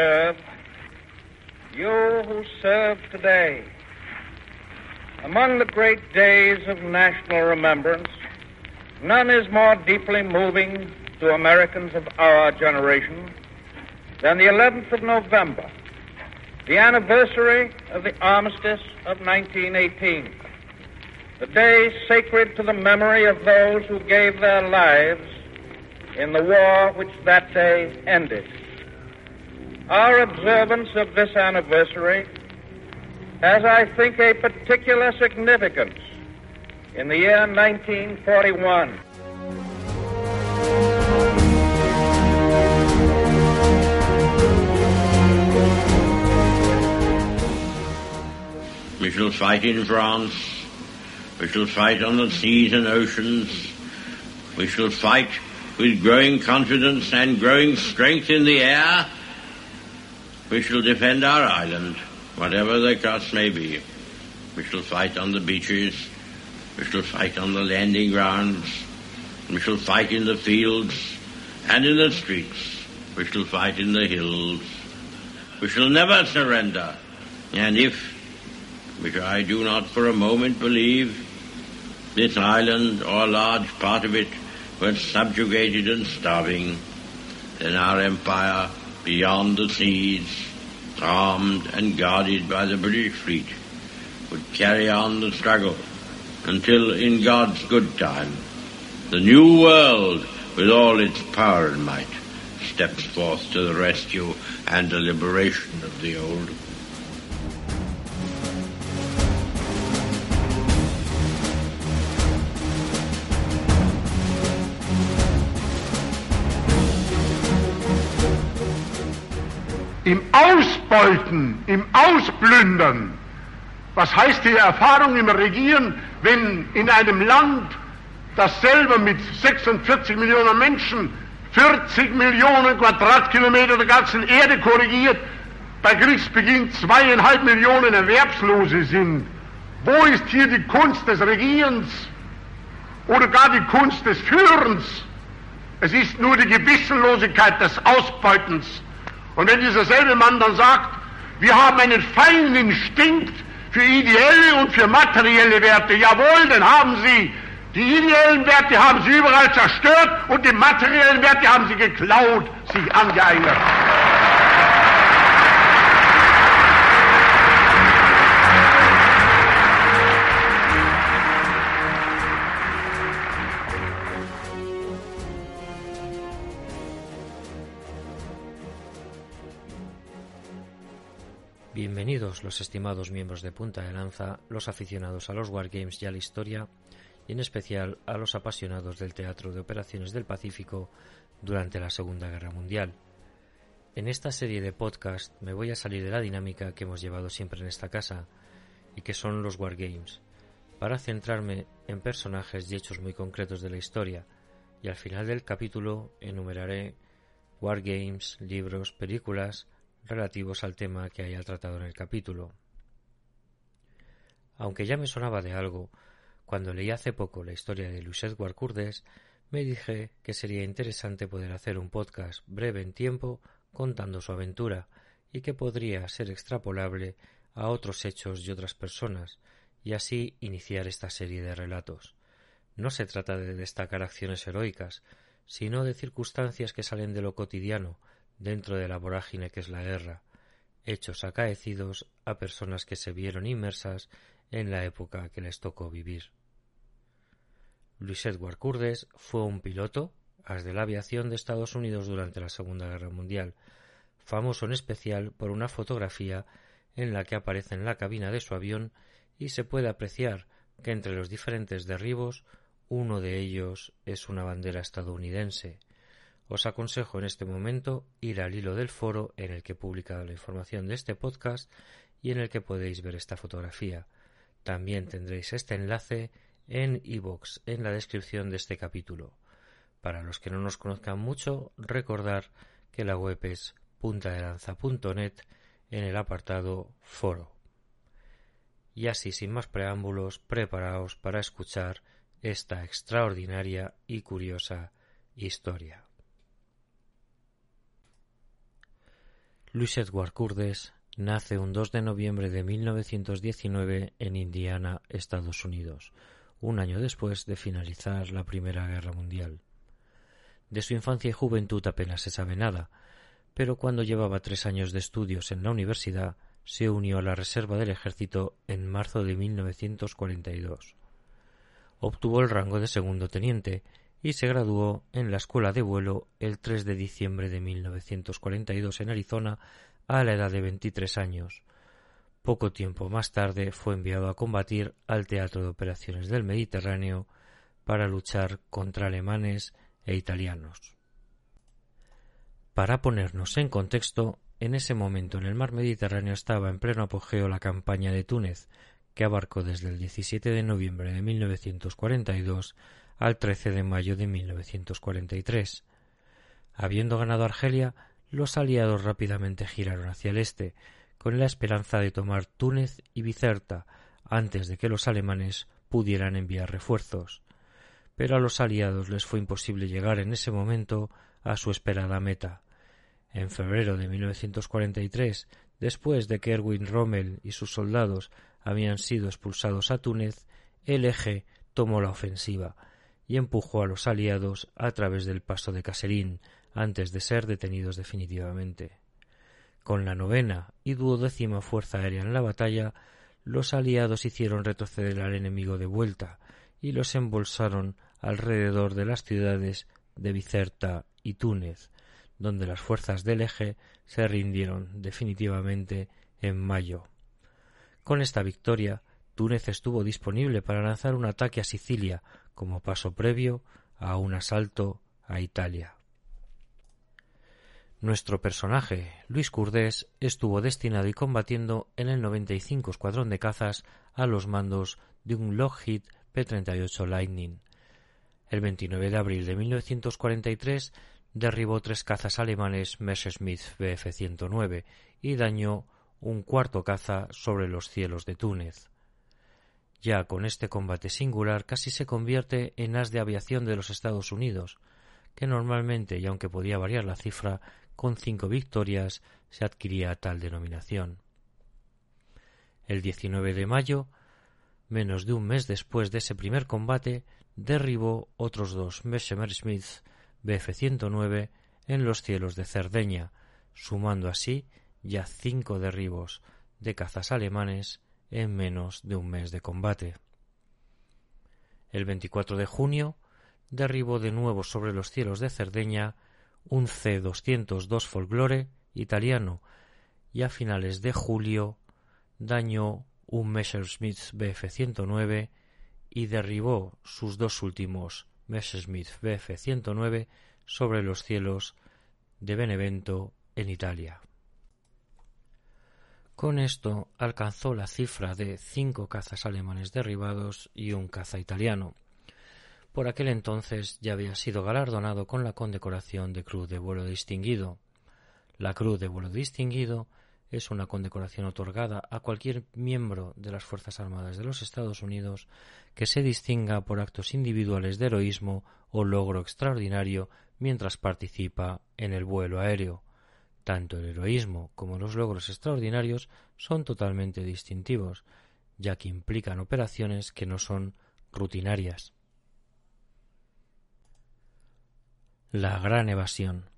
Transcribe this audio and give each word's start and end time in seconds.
have 0.00 0.36
served, 0.36 0.42
you 1.74 2.22
who 2.26 2.44
serve 2.62 2.98
today, 3.10 3.64
among 5.24 5.58
the 5.58 5.64
great 5.64 6.12
days 6.12 6.66
of 6.66 6.82
national 6.82 7.42
remembrance, 7.42 8.08
none 9.02 9.30
is 9.30 9.50
more 9.50 9.76
deeply 9.76 10.22
moving 10.22 10.90
to 11.20 11.34
Americans 11.34 11.94
of 11.94 12.08
our 12.18 12.50
generation 12.52 13.30
than 14.22 14.38
the 14.38 14.44
11th 14.44 14.92
of 14.92 15.02
November, 15.02 15.70
the 16.66 16.78
anniversary 16.78 17.72
of 17.90 18.02
the 18.04 18.18
armistice 18.20 18.82
of 19.06 19.20
1918, 19.20 20.34
the 21.40 21.46
day 21.46 21.92
sacred 22.08 22.56
to 22.56 22.62
the 22.62 22.72
memory 22.72 23.24
of 23.24 23.44
those 23.44 23.84
who 23.86 23.98
gave 24.00 24.40
their 24.40 24.66
lives 24.68 25.26
in 26.16 26.32
the 26.32 26.42
war 26.42 26.92
which 26.92 27.10
that 27.24 27.52
day 27.54 28.02
ended. 28.06 28.44
Our 29.90 30.20
observance 30.20 30.88
of 30.94 31.16
this 31.16 31.34
anniversary 31.34 32.24
has, 33.40 33.64
I 33.64 33.86
think, 33.96 34.20
a 34.20 34.34
particular 34.34 35.10
significance 35.18 35.98
in 36.94 37.08
the 37.08 37.18
year 37.18 37.40
1941. 37.40 39.00
We 49.00 49.10
shall 49.10 49.32
fight 49.32 49.64
in 49.64 49.84
France. 49.86 50.32
We 51.40 51.48
shall 51.48 51.66
fight 51.66 52.00
on 52.04 52.16
the 52.16 52.30
seas 52.30 52.72
and 52.72 52.86
oceans. 52.86 53.72
We 54.56 54.68
shall 54.68 54.90
fight 54.90 55.30
with 55.78 56.00
growing 56.00 56.38
confidence 56.38 57.12
and 57.12 57.40
growing 57.40 57.74
strength 57.74 58.30
in 58.30 58.44
the 58.44 58.62
air. 58.62 59.06
We 60.50 60.62
shall 60.62 60.82
defend 60.82 61.22
our 61.22 61.44
island, 61.44 61.94
whatever 62.34 62.80
the 62.80 62.96
cost 62.96 63.32
may 63.32 63.50
be. 63.50 63.80
We 64.56 64.64
shall 64.64 64.82
fight 64.82 65.16
on 65.16 65.30
the 65.30 65.38
beaches. 65.38 66.08
We 66.76 66.84
shall 66.84 67.02
fight 67.02 67.38
on 67.38 67.54
the 67.54 67.62
landing 67.62 68.10
grounds. 68.10 68.66
We 69.48 69.60
shall 69.60 69.76
fight 69.76 70.10
in 70.10 70.24
the 70.24 70.36
fields 70.36 70.94
and 71.68 71.86
in 71.86 71.96
the 71.96 72.10
streets. 72.10 72.84
We 73.16 73.26
shall 73.26 73.44
fight 73.44 73.78
in 73.78 73.92
the 73.92 74.08
hills. 74.08 74.60
We 75.60 75.68
shall 75.68 75.88
never 75.88 76.24
surrender. 76.26 76.96
And 77.52 77.78
if, 77.78 77.94
which 79.00 79.16
I 79.16 79.42
do 79.42 79.62
not 79.62 79.86
for 79.86 80.08
a 80.08 80.12
moment 80.12 80.58
believe, 80.58 81.28
this 82.16 82.36
island 82.36 83.04
or 83.04 83.22
a 83.24 83.26
large 83.28 83.68
part 83.78 84.04
of 84.04 84.16
it 84.16 84.28
were 84.80 84.96
subjugated 84.96 85.88
and 85.88 86.06
starving, 86.06 86.76
then 87.58 87.76
our 87.76 88.00
empire 88.00 88.68
beyond 89.04 89.56
the 89.56 89.68
seas, 89.68 90.28
armed 91.00 91.66
and 91.72 91.96
guarded 91.96 92.48
by 92.48 92.66
the 92.66 92.76
British 92.76 93.14
fleet, 93.14 93.46
would 94.30 94.52
carry 94.52 94.88
on 94.88 95.20
the 95.20 95.32
struggle 95.32 95.76
until 96.44 96.92
in 96.92 97.22
God's 97.22 97.64
good 97.66 97.98
time, 97.98 98.36
the 99.10 99.20
new 99.20 99.60
world 99.60 100.26
with 100.56 100.70
all 100.70 101.00
its 101.00 101.22
power 101.32 101.68
and 101.68 101.84
might 101.84 102.06
steps 102.62 103.04
forth 103.04 103.50
to 103.52 103.62
the 103.62 103.74
rescue 103.74 104.34
and 104.66 104.90
the 104.90 105.00
liberation 105.00 105.82
of 105.82 106.00
the 106.00 106.16
old. 106.16 106.50
Ausbeuten, 120.70 121.62
im 121.66 121.84
Ausplündern. 121.92 123.12
Was 123.94 124.14
heißt 124.14 124.44
die 124.44 124.56
Erfahrung 124.56 125.16
im 125.16 125.28
Regieren, 125.28 125.94
wenn 126.22 126.68
in 126.74 126.88
einem 126.88 127.22
Land, 127.22 127.72
das 128.36 128.60
selber 128.60 128.98
mit 128.98 129.18
46 129.42 130.16
Millionen 130.16 130.58
Menschen 130.58 131.10
40 131.52 132.14
Millionen 132.14 132.78
Quadratkilometer 132.78 133.76
der 133.76 133.86
ganzen 133.86 134.22
Erde 134.28 134.58
korrigiert, 134.60 135.16
bei 135.82 135.94
Kriegsbeginn 135.94 136.70
zweieinhalb 136.72 137.42
Millionen 137.42 137.92
Erwerbslose 137.92 138.84
sind. 138.84 139.26
Wo 139.84 140.04
ist 140.06 140.24
hier 140.28 140.46
die 140.46 140.62
Kunst 140.64 141.06
des 141.08 141.20
Regierens 141.20 141.88
oder 143.08 143.26
gar 143.26 143.50
die 143.50 143.64
Kunst 143.76 144.04
des 144.06 144.18
Führens? 144.20 144.84
Es 145.80 145.92
ist 145.92 146.20
nur 146.20 146.36
die 146.36 146.46
Gewissenlosigkeit 146.46 147.60
des 147.60 147.80
Ausbeutens. 147.84 148.82
Und 149.40 149.50
wenn 149.50 149.60
dieser 149.62 149.86
selbe 149.86 150.14
Mann 150.16 150.38
dann 150.38 150.54
sagt, 150.54 150.90
wir 151.38 151.54
haben 151.54 151.80
einen 151.80 152.02
feinen 152.14 152.54
Instinkt 152.56 153.32
für 153.70 153.82
ideelle 153.82 154.56
und 154.60 154.70
für 154.70 154.86
materielle 154.86 155.62
Werte, 155.62 155.94
jawohl, 155.94 156.46
dann 156.50 156.62
haben 156.62 156.94
Sie 157.02 157.32
die 157.74 157.80
ideellen 157.80 158.44
Werte 158.44 158.78
haben 158.78 159.02
Sie 159.02 159.16
überall 159.16 159.50
zerstört 159.54 160.10
und 160.28 160.44
die 160.44 160.52
materiellen 160.52 161.22
Werte 161.22 161.48
haben 161.48 161.66
Sie 161.68 161.74
geklaut, 161.74 162.50
sich 162.70 162.94
angeeignet. 162.94 163.56
Los 182.42 182.62
estimados 182.62 183.10
miembros 183.10 183.42
de 183.42 183.52
Punta 183.52 183.82
de 183.82 183.92
Lanza, 183.92 184.40
los 184.48 184.68
aficionados 184.68 185.28
a 185.28 185.34
los 185.34 185.50
Wargames 185.50 186.02
y 186.02 186.06
a 186.06 186.10
la 186.10 186.16
historia, 186.16 186.68
y 187.28 187.32
en 187.32 187.40
especial 187.40 187.98
a 188.06 188.16
los 188.16 188.34
apasionados 188.34 188.98
del 188.98 189.12
teatro 189.12 189.52
de 189.52 189.60
operaciones 189.60 190.12
del 190.12 190.24
Pacífico 190.24 190.88
durante 191.42 191.78
la 191.80 191.90
Segunda 191.90 192.30
Guerra 192.30 192.50
Mundial. 192.50 192.94
En 193.94 194.08
esta 194.08 194.32
serie 194.32 194.62
de 194.62 194.72
podcast 194.72 195.34
me 195.42 195.52
voy 195.52 195.70
a 195.70 195.76
salir 195.76 196.02
de 196.02 196.10
la 196.10 196.20
dinámica 196.20 196.72
que 196.72 196.84
hemos 196.84 197.02
llevado 197.02 197.28
siempre 197.28 197.60
en 197.60 197.66
esta 197.66 197.90
casa, 197.90 198.26
y 198.96 199.02
que 199.02 199.12
son 199.12 199.42
los 199.42 199.58
Wargames, 199.58 200.20
para 200.78 200.98
centrarme 200.98 201.66
en 201.88 202.00
personajes 202.00 202.72
y 202.72 202.76
hechos 202.76 203.00
muy 203.00 203.12
concretos 203.12 203.60
de 203.60 203.68
la 203.68 203.76
historia, 203.76 204.24
y 204.82 204.88
al 204.88 204.96
final 204.96 205.26
del 205.26 205.44
capítulo 205.44 206.10
enumeraré 206.22 206.94
Wargames, 207.60 208.38
libros, 208.40 208.92
películas, 208.92 209.66
relativos 210.04 210.64
al 210.64 210.76
tema 210.76 211.10
que 211.10 211.22
haya 211.22 211.42
tratado 211.42 211.76
en 211.76 211.84
el 211.84 211.94
capítulo. 211.94 212.52
Aunque 214.56 214.86
ya 214.86 214.96
me 214.96 215.06
sonaba 215.06 215.42
de 215.42 215.52
algo, 215.52 215.90
cuando 216.44 216.74
leí 216.74 216.90
hace 216.90 217.12
poco 217.12 217.44
la 217.44 217.52
historia 217.52 217.90
de 217.90 218.02
Luis 218.02 218.22
Edward 218.24 218.54
Curdes, 218.54 219.04
me 219.50 219.64
dije 219.64 220.10
que 220.22 220.34
sería 220.34 220.62
interesante 220.62 221.26
poder 221.26 221.52
hacer 221.52 221.78
un 221.78 221.90
podcast 221.90 222.42
breve 222.46 222.82
en 222.82 222.92
tiempo 222.92 223.40
contando 223.72 224.20
su 224.20 224.32
aventura 224.32 224.88
y 225.32 225.40
que 225.40 225.54
podría 225.54 226.08
ser 226.08 226.30
extrapolable 226.30 227.16
a 227.54 227.68
otros 227.68 228.04
hechos 228.04 228.46
y 228.46 228.50
otras 228.50 228.74
personas, 228.74 229.38
y 229.82 229.92
así 229.92 230.36
iniciar 230.40 230.86
esta 230.86 231.10
serie 231.10 231.42
de 231.42 231.54
relatos. 231.54 232.14
No 232.76 232.90
se 232.90 233.06
trata 233.06 233.36
de 233.36 233.54
destacar 233.54 234.02
acciones 234.02 234.46
heroicas, 234.46 235.02
sino 235.46 235.84
de 235.84 235.94
circunstancias 235.94 236.72
que 236.72 236.82
salen 236.82 237.12
de 237.12 237.22
lo 237.22 237.34
cotidiano, 237.34 237.98
dentro 238.40 238.76
de 238.76 238.88
la 238.88 238.96
vorágine 238.96 239.50
que 239.50 239.60
es 239.60 239.68
la 239.68 239.82
guerra, 239.82 240.22
hechos 240.84 241.22
acaecidos 241.22 242.10
a 242.24 242.38
personas 242.38 242.84
que 242.84 242.96
se 242.96 243.12
vieron 243.12 243.46
inmersas 243.46 244.08
en 244.50 244.70
la 244.70 244.84
época 244.84 245.28
que 245.28 245.40
les 245.40 245.60
tocó 245.60 245.90
vivir. 245.90 246.32
Luis 247.98 248.24
Edward 248.26 248.56
Curdes 248.56 249.06
fue 249.14 249.44
un 249.44 249.60
piloto, 249.60 250.12
as 250.42 250.64
de 250.64 250.72
la 250.72 250.82
aviación 250.82 251.28
de 251.28 251.36
Estados 251.36 251.76
Unidos 251.76 252.06
durante 252.06 252.40
la 252.40 252.48
Segunda 252.48 252.88
Guerra 252.88 253.10
Mundial, 253.10 253.54
famoso 254.18 254.64
en 254.64 254.72
especial 254.72 255.32
por 255.32 255.50
una 255.50 255.68
fotografía 255.68 256.46
en 256.96 257.12
la 257.12 257.24
que 257.24 257.34
aparece 257.34 257.74
en 257.74 257.84
la 257.84 257.96
cabina 257.96 258.32
de 258.32 258.40
su 258.40 258.54
avión 258.54 258.92
y 259.38 259.50
se 259.50 259.64
puede 259.64 259.88
apreciar 259.88 260.46
que 260.82 260.92
entre 260.92 261.14
los 261.14 261.28
diferentes 261.28 261.86
derribos 261.86 262.44
uno 262.88 263.20
de 263.20 263.38
ellos 263.38 263.92
es 264.04 264.28
una 264.28 264.44
bandera 264.44 264.80
estadounidense. 264.80 265.78
Os 266.50 266.66
aconsejo 266.66 267.20
en 267.20 267.26
este 267.26 267.44
momento 267.44 268.04
ir 268.20 268.40
al 268.40 268.56
hilo 268.56 268.74
del 268.74 268.88
foro 268.88 269.32
en 269.36 269.52
el 269.52 269.62
que 269.62 269.74
he 269.74 269.76
publicado 269.76 270.24
la 270.24 270.32
información 270.32 270.88
de 270.88 270.96
este 270.96 271.14
podcast 271.14 271.70
y 272.22 272.32
en 272.32 272.40
el 272.40 272.48
que 272.48 272.60
podéis 272.60 273.02
ver 273.02 273.14
esta 273.14 273.36
fotografía. 273.36 274.08
También 274.64 275.06
tendréis 275.06 275.52
este 275.52 275.76
enlace 275.76 276.32
en 276.66 277.00
iVoox 277.04 277.60
en 277.66 277.84
la 277.84 277.92
descripción 277.92 278.50
de 278.50 278.56
este 278.56 278.76
capítulo. 278.76 279.38
Para 280.00 280.24
los 280.24 280.40
que 280.40 280.50
no 280.50 280.58
nos 280.58 280.76
conozcan 280.76 281.20
mucho, 281.20 281.70
recordar 281.76 282.46
que 282.90 283.04
la 283.04 283.16
web 283.16 283.38
es 283.42 283.76
puntadelanza.net 284.00 285.34
en 285.92 286.02
el 286.02 286.16
apartado 286.16 286.92
foro. 287.00 287.52
Y 288.92 289.06
así, 289.06 289.30
sin 289.30 289.52
más 289.52 289.68
preámbulos, 289.68 290.40
preparaos 290.40 291.14
para 291.14 291.38
escuchar 291.38 292.02
esta 292.42 292.82
extraordinaria 292.82 293.94
y 294.08 294.22
curiosa 294.22 294.90
historia. 295.36 296.09
Luis 299.72 299.98
Edward 299.98 300.32
Curdes 300.32 300.94
nace 301.16 301.56
un 301.56 301.72
2 301.72 301.92
de 301.92 302.02
noviembre 302.02 302.50
de 302.50 302.64
1919 302.64 304.14
en 304.18 304.34
Indiana, 304.34 305.00
Estados 305.08 305.64
Unidos, 305.64 306.12
un 306.60 306.80
año 306.80 306.98
después 306.98 307.46
de 307.46 307.54
finalizar 307.54 308.32
la 308.32 308.42
Primera 308.42 308.88
Guerra 308.88 309.12
Mundial. 309.12 309.60
De 310.70 310.82
su 310.82 310.94
infancia 310.94 311.30
y 311.30 311.32
juventud 311.32 311.86
apenas 311.86 312.20
se 312.20 312.30
sabe 312.30 312.56
nada, 312.56 312.90
pero 313.54 313.76
cuando 313.76 314.02
llevaba 314.02 314.40
tres 314.40 314.66
años 314.66 314.90
de 314.90 314.98
estudios 314.98 315.52
en 315.52 315.62
la 315.62 315.70
universidad, 315.70 316.36
se 316.64 316.90
unió 316.90 317.18
a 317.18 317.22
la 317.22 317.36
reserva 317.36 317.78
del 317.78 317.90
ejército 317.90 318.56
en 318.66 318.88
marzo 318.88 319.22
de 319.22 319.36
1942. 319.36 320.96
Obtuvo 322.00 322.40
el 322.40 322.50
rango 322.50 322.80
de 322.80 322.88
segundo 322.88 323.28
teniente 323.28 323.84
y 324.22 324.34
se 324.34 324.46
graduó 324.46 325.04
en 325.12 325.30
la 325.30 325.38
escuela 325.38 325.72
de 325.72 325.82
vuelo 325.82 326.28
el 326.38 326.58
3 326.58 326.84
de 326.84 326.94
diciembre 326.94 327.48
de 327.48 327.60
1942 327.60 329.00
en 329.00 329.10
Arizona 329.10 329.58
a 330.06 330.24
la 330.24 330.34
edad 330.34 330.50
de 330.50 330.60
23 330.60 331.18
años. 331.18 331.62
Poco 332.42 332.72
tiempo 332.72 333.08
más 333.08 333.32
tarde 333.32 333.72
fue 333.72 333.94
enviado 333.94 334.28
a 334.28 334.34
combatir 334.34 334.94
al 335.06 335.26
Teatro 335.26 335.62
de 335.62 335.68
Operaciones 335.68 336.28
del 336.28 336.42
Mediterráneo 336.42 337.26
para 337.84 338.08
luchar 338.08 338.60
contra 338.70 339.06
alemanes 339.06 339.72
e 340.04 340.14
italianos. 340.16 340.96
Para 342.74 343.02
ponernos 343.02 343.56
en 343.56 343.68
contexto, 343.68 344.38
en 344.58 344.74
ese 344.74 344.94
momento 344.94 345.38
en 345.38 345.46
el 345.46 345.54
mar 345.54 345.72
Mediterráneo 345.72 346.34
estaba 346.34 346.70
en 346.70 346.78
pleno 346.78 347.02
apogeo 347.02 347.48
la 347.48 347.58
campaña 347.58 348.12
de 348.12 348.24
Túnez, 348.24 348.68
que 349.14 349.24
abarcó 349.24 349.62
desde 349.62 349.88
el 349.88 349.98
17 349.98 350.50
de 350.50 350.62
noviembre 350.62 351.12
de 351.12 351.22
1942 351.22 352.74
al 353.20 353.36
13 353.36 353.70
de 353.70 353.82
mayo 353.82 354.16
de 354.16 354.26
1943. 354.26 355.84
Habiendo 356.72 357.18
ganado 357.18 357.44
Argelia, 357.44 357.94
los 358.30 358.56
aliados 358.56 359.04
rápidamente 359.04 359.66
giraron 359.66 360.08
hacia 360.08 360.30
el 360.30 360.38
este, 360.38 360.74
con 361.18 361.38
la 361.38 361.44
esperanza 361.44 362.00
de 362.00 362.12
tomar 362.12 362.46
Túnez 362.46 363.02
y 363.12 363.20
Bizerta 363.20 363.86
antes 364.24 364.68
de 364.68 364.78
que 364.78 364.88
los 364.88 365.06
alemanes 365.06 365.68
pudieran 365.90 366.34
enviar 366.34 366.72
refuerzos. 366.72 367.42
Pero 368.16 368.36
a 368.36 368.40
los 368.40 368.58
aliados 368.58 369.10
les 369.10 369.26
fue 369.26 369.38
imposible 369.38 369.88
llegar 369.88 370.18
en 370.18 370.32
ese 370.32 370.50
momento 370.50 371.10
a 371.42 371.58
su 371.58 371.70
esperada 371.70 372.20
meta. 372.20 372.62
En 373.34 373.50
febrero 373.50 373.98
de 373.98 374.08
1943, 374.08 375.46
después 375.78 376.26
de 376.26 376.40
que 376.40 376.52
Erwin 376.52 376.86
Rommel 376.86 377.40
y 377.42 377.52
sus 377.52 377.74
soldados 377.74 378.30
habían 378.62 378.96
sido 378.96 379.26
expulsados 379.26 379.90
a 379.90 379.98
Túnez, 379.98 380.46
el 380.86 381.04
eje 381.04 381.44
tomó 381.74 382.00
la 382.00 382.08
ofensiva 382.08 382.76
y 383.30 383.36
empujó 383.36 383.84
a 383.84 383.86
los 383.86 384.08
aliados 384.08 384.68
a 384.74 384.90
través 384.90 385.24
del 385.24 385.40
paso 385.40 385.70
de 385.70 385.84
Caserín 385.84 386.40
antes 386.74 387.12
de 387.12 387.20
ser 387.20 387.46
detenidos 387.46 387.94
definitivamente. 387.94 388.98
Con 389.84 390.04
la 390.04 390.16
novena 390.16 390.74
y 390.82 390.94
duodécima 390.94 391.60
fuerza 391.60 391.98
aérea 391.98 392.22
en 392.22 392.32
la 392.32 392.40
batalla, 392.40 392.92
los 393.44 393.72
aliados 393.72 394.24
hicieron 394.24 394.64
retroceder 394.64 395.20
al 395.20 395.36
enemigo 395.36 395.78
de 395.78 395.86
vuelta 395.86 396.40
y 396.80 396.90
los 396.90 397.14
embolsaron 397.14 397.94
alrededor 398.18 398.94
de 398.94 399.04
las 399.04 399.22
ciudades 399.22 399.86
de 400.16 400.32
Bicerta 400.32 401.06
y 401.22 401.34
Túnez, 401.34 401.88
donde 402.40 402.66
las 402.66 402.80
fuerzas 402.80 403.22
del 403.22 403.42
eje 403.42 403.76
se 404.06 404.26
rindieron 404.26 405.02
definitivamente 405.02 406.08
en 406.40 406.58
mayo. 406.58 407.04
Con 408.02 408.22
esta 408.22 408.42
victoria, 408.42 409.02
Túnez 409.36 409.68
estuvo 409.68 410.02
disponible 410.02 410.62
para 410.62 410.82
lanzar 410.82 411.14
un 411.14 411.26
ataque 411.26 411.60
a 411.60 411.64
Sicilia 411.64 412.24
como 412.60 412.80
paso 412.80 413.14
previo 413.14 413.62
a 413.96 414.18
un 414.18 414.34
asalto 414.34 415.00
a 415.26 415.40
Italia. 415.40 415.94
Nuestro 418.02 418.42
personaje, 418.42 419.14
Luis 419.28 419.50
Curdés, 419.50 420.08
estuvo 420.20 420.60
destinado 420.60 421.08
y 421.08 421.14
combatiendo 421.14 421.88
en 421.96 422.10
el 422.10 422.20
95 422.20 422.90
Escuadrón 422.90 423.30
de 423.30 423.38
Cazas 423.38 423.82
a 424.12 424.26
los 424.26 424.46
mandos 424.46 424.98
de 425.24 425.36
un 425.36 425.56
Lockheed 425.56 426.02
P-38 426.32 427.06
Lightning. 427.06 427.60
El 428.50 428.60
29 428.60 429.08
de 429.08 429.16
abril 429.16 429.46
de 429.46 429.56
1943 429.56 430.92
derribó 431.32 431.80
tres 431.80 432.04
cazas 432.04 432.38
alemanes 432.38 433.00
Messerschmitt 433.00 433.62
Bf-109 433.78 434.84
y 435.22 435.36
dañó 435.36 435.86
un 436.20 436.42
cuarto 436.42 436.84
caza 436.84 437.26
sobre 437.30 437.68
los 437.68 437.88
cielos 437.88 438.26
de 438.26 438.34
Túnez. 438.34 438.89
Ya 440.02 440.24
con 440.24 440.44
este 440.44 440.68
combate 440.68 441.10
singular 441.10 441.66
casi 441.66 441.90
se 441.90 442.06
convierte 442.06 442.72
en 442.76 442.96
as 442.96 443.10
de 443.10 443.20
aviación 443.20 443.66
de 443.66 443.76
los 443.76 443.90
Estados 443.90 444.32
Unidos, 444.32 444.78
que 445.34 445.46
normalmente, 445.46 446.18
y 446.18 446.26
aunque 446.26 446.48
podía 446.48 446.78
variar 446.78 447.04
la 447.04 447.16
cifra, 447.16 447.60
con 447.96 448.16
cinco 448.16 448.48
victorias 448.48 449.22
se 449.50 449.64
adquiría 449.64 450.16
tal 450.16 450.40
denominación. 450.40 451.18
El 452.86 453.02
19 453.02 453.52
de 453.52 453.66
mayo, 453.66 454.08
menos 454.88 455.26
de 455.26 455.34
un 455.34 455.46
mes 455.46 455.66
después 455.66 456.10
de 456.10 456.18
ese 456.18 456.34
primer 456.34 456.66
combate, 456.66 457.24
derribó 457.56 458.28
otros 458.36 458.72
dos 458.72 459.04
Messerschmitt 459.04 459.84
Bf-109 460.42 461.50
en 461.86 462.04
los 462.04 462.22
cielos 462.22 462.56
de 462.56 462.64
Cerdeña, 462.64 463.32
sumando 463.74 464.28
así 464.28 464.66
ya 465.02 465.26
cinco 465.26 465.78
derribos 465.78 466.42
de 466.80 466.94
cazas 466.94 467.32
alemanes 467.32 468.00
en 468.30 468.54
menos 468.54 469.00
de 469.02 469.16
un 469.16 469.28
mes 469.28 469.50
de 469.50 469.60
combate. 469.60 470.16
El 471.90 472.04
24 472.04 472.56
de 472.56 472.66
junio 472.66 473.16
derribó 473.70 474.18
de 474.18 474.32
nuevo 474.32 474.64
sobre 474.64 474.92
los 474.92 475.10
cielos 475.10 475.40
de 475.40 475.50
Cerdeña 475.50 476.16
un 476.64 476.86
C-202 476.86 478.06
Folklore 478.06 478.68
italiano 478.94 479.62
y 480.32 480.42
a 480.42 480.48
finales 480.48 481.02
de 481.02 481.12
julio 481.12 481.78
dañó 482.38 483.06
un 483.26 483.50
Messerschmitt 483.50 484.18
Bf-109 484.32 485.50
y 486.10 486.26
derribó 486.26 486.98
sus 487.04 487.38
dos 487.38 487.62
últimos 487.62 488.26
Messerschmitt 488.46 489.08
Bf-109 489.22 490.26
sobre 490.66 491.02
los 491.02 491.22
cielos 491.22 491.76
de 492.40 492.56
Benevento 492.56 493.32
en 493.54 493.68
Italia. 493.68 494.20
Con 496.40 496.58
esto 496.58 497.08
alcanzó 497.18 497.74
la 497.74 497.86
cifra 497.86 498.34
de 498.34 498.56
cinco 498.56 499.08
cazas 499.08 499.44
alemanes 499.44 499.92
derribados 499.92 500.70
y 500.72 500.92
un 500.92 501.06
caza 501.06 501.38
italiano. 501.38 501.96
Por 502.92 503.08
aquel 503.08 503.28
entonces 503.28 503.98
ya 504.00 504.14
había 504.14 504.34
sido 504.34 504.62
galardonado 504.62 505.26
con 505.26 505.44
la 505.44 505.52
condecoración 505.52 506.32
de 506.32 506.42
Cruz 506.42 506.66
de 506.70 506.78
Vuelo 506.78 507.04
Distinguido. 507.04 507.76
La 508.56 508.72
Cruz 508.72 508.98
de 508.98 509.08
Vuelo 509.08 509.28
Distinguido 509.28 510.06
es 510.50 510.70
una 510.70 510.86
condecoración 510.86 511.44
otorgada 511.44 512.00
a 512.10 512.20
cualquier 512.20 512.64
miembro 512.72 513.34
de 513.36 513.52
las 513.52 513.64
Fuerzas 513.64 514.00
Armadas 514.00 514.38
de 514.38 514.44
los 514.44 514.62
Estados 514.62 515.02
Unidos 515.02 515.46
que 515.94 516.06
se 516.06 516.22
distinga 516.22 516.80
por 516.80 517.00
actos 517.00 517.34
individuales 517.34 517.98
de 517.98 518.06
heroísmo 518.06 518.64
o 518.90 519.04
logro 519.04 519.42
extraordinario 519.42 520.30
mientras 520.58 520.96
participa 520.96 521.82
en 521.98 522.14
el 522.14 522.24
vuelo 522.24 522.60
aéreo. 522.60 523.02
Tanto 523.64 523.98
el 523.98 524.06
heroísmo 524.06 524.70
como 524.74 524.98
los 524.98 525.14
logros 525.14 525.48
extraordinarios 525.48 526.28
son 526.56 526.84
totalmente 526.84 527.42
distintivos, 527.42 528.24
ya 528.78 528.96
que 528.96 529.08
implican 529.08 529.60
operaciones 529.60 530.32
que 530.32 530.46
no 530.46 530.58
son 530.58 530.94
rutinarias. 531.32 532.12
La 535.52 535.78
gran 535.78 536.08
evasión. 536.08 536.70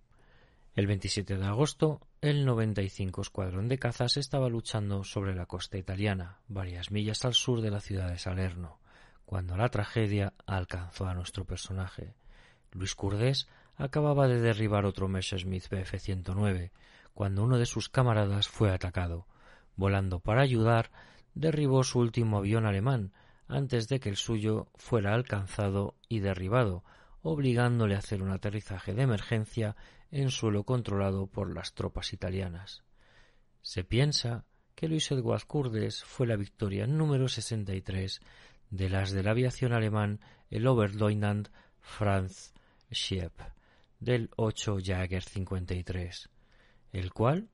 El 0.74 0.86
27 0.86 1.36
de 1.36 1.44
agosto, 1.44 2.00
el 2.22 2.46
95 2.46 3.20
Escuadrón 3.20 3.68
de 3.68 3.78
Cazas 3.78 4.16
estaba 4.16 4.48
luchando 4.48 5.04
sobre 5.04 5.34
la 5.34 5.44
costa 5.44 5.76
italiana, 5.76 6.38
varias 6.48 6.90
millas 6.90 7.24
al 7.26 7.34
sur 7.34 7.60
de 7.60 7.70
la 7.70 7.80
ciudad 7.80 8.08
de 8.08 8.18
Salerno, 8.18 8.80
cuando 9.26 9.56
la 9.56 9.68
tragedia 9.68 10.32
alcanzó 10.46 11.06
a 11.06 11.14
nuestro 11.14 11.44
personaje. 11.44 12.14
Luis 12.72 12.94
Curdés 12.94 13.48
acababa 13.76 14.28
de 14.28 14.40
derribar 14.40 14.84
otro 14.84 15.08
Messerschmitt 15.08 15.68
Bf-109 15.68 16.70
cuando 17.14 17.42
uno 17.44 17.58
de 17.58 17.66
sus 17.66 17.88
camaradas 17.88 18.48
fue 18.48 18.70
atacado. 18.70 19.26
volando 19.74 20.20
para 20.20 20.42
ayudar, 20.42 20.90
derribó 21.34 21.82
su 21.82 21.98
último 21.98 22.38
avión 22.38 22.66
alemán 22.66 23.12
antes 23.48 23.88
de 23.88 24.00
que 24.00 24.08
el 24.08 24.16
suyo 24.16 24.68
fuera 24.74 25.14
alcanzado 25.14 25.96
y 26.08 26.20
derribado, 26.20 26.84
obligándole 27.22 27.94
a 27.94 27.98
hacer 27.98 28.22
un 28.22 28.30
aterrizaje 28.30 28.94
de 28.94 29.02
emergencia 29.02 29.76
en 30.10 30.30
suelo 30.30 30.64
controlado 30.64 31.26
por 31.26 31.54
las 31.54 31.74
tropas 31.74 32.12
italianas. 32.12 32.82
Se 33.62 33.84
piensa 33.84 34.44
que 34.74 34.88
Luis 34.88 35.10
Edward 35.10 35.46
Curdes 35.46 36.04
fue 36.04 36.26
la 36.26 36.36
victoria 36.36 36.86
número 36.86 37.28
63 37.28 38.20
de 38.70 38.88
las 38.88 39.10
de 39.10 39.22
la 39.22 39.30
aviación 39.30 39.72
alemán 39.72 40.20
el 40.50 40.66
Oberleutnant 40.66 41.48
Franz 41.80 42.52
Schiep 42.90 43.32
del 44.02 44.30
8 44.34 44.78
Jager 44.84 45.22
53, 45.22 46.28
el 46.92 47.12
cual 47.12 47.48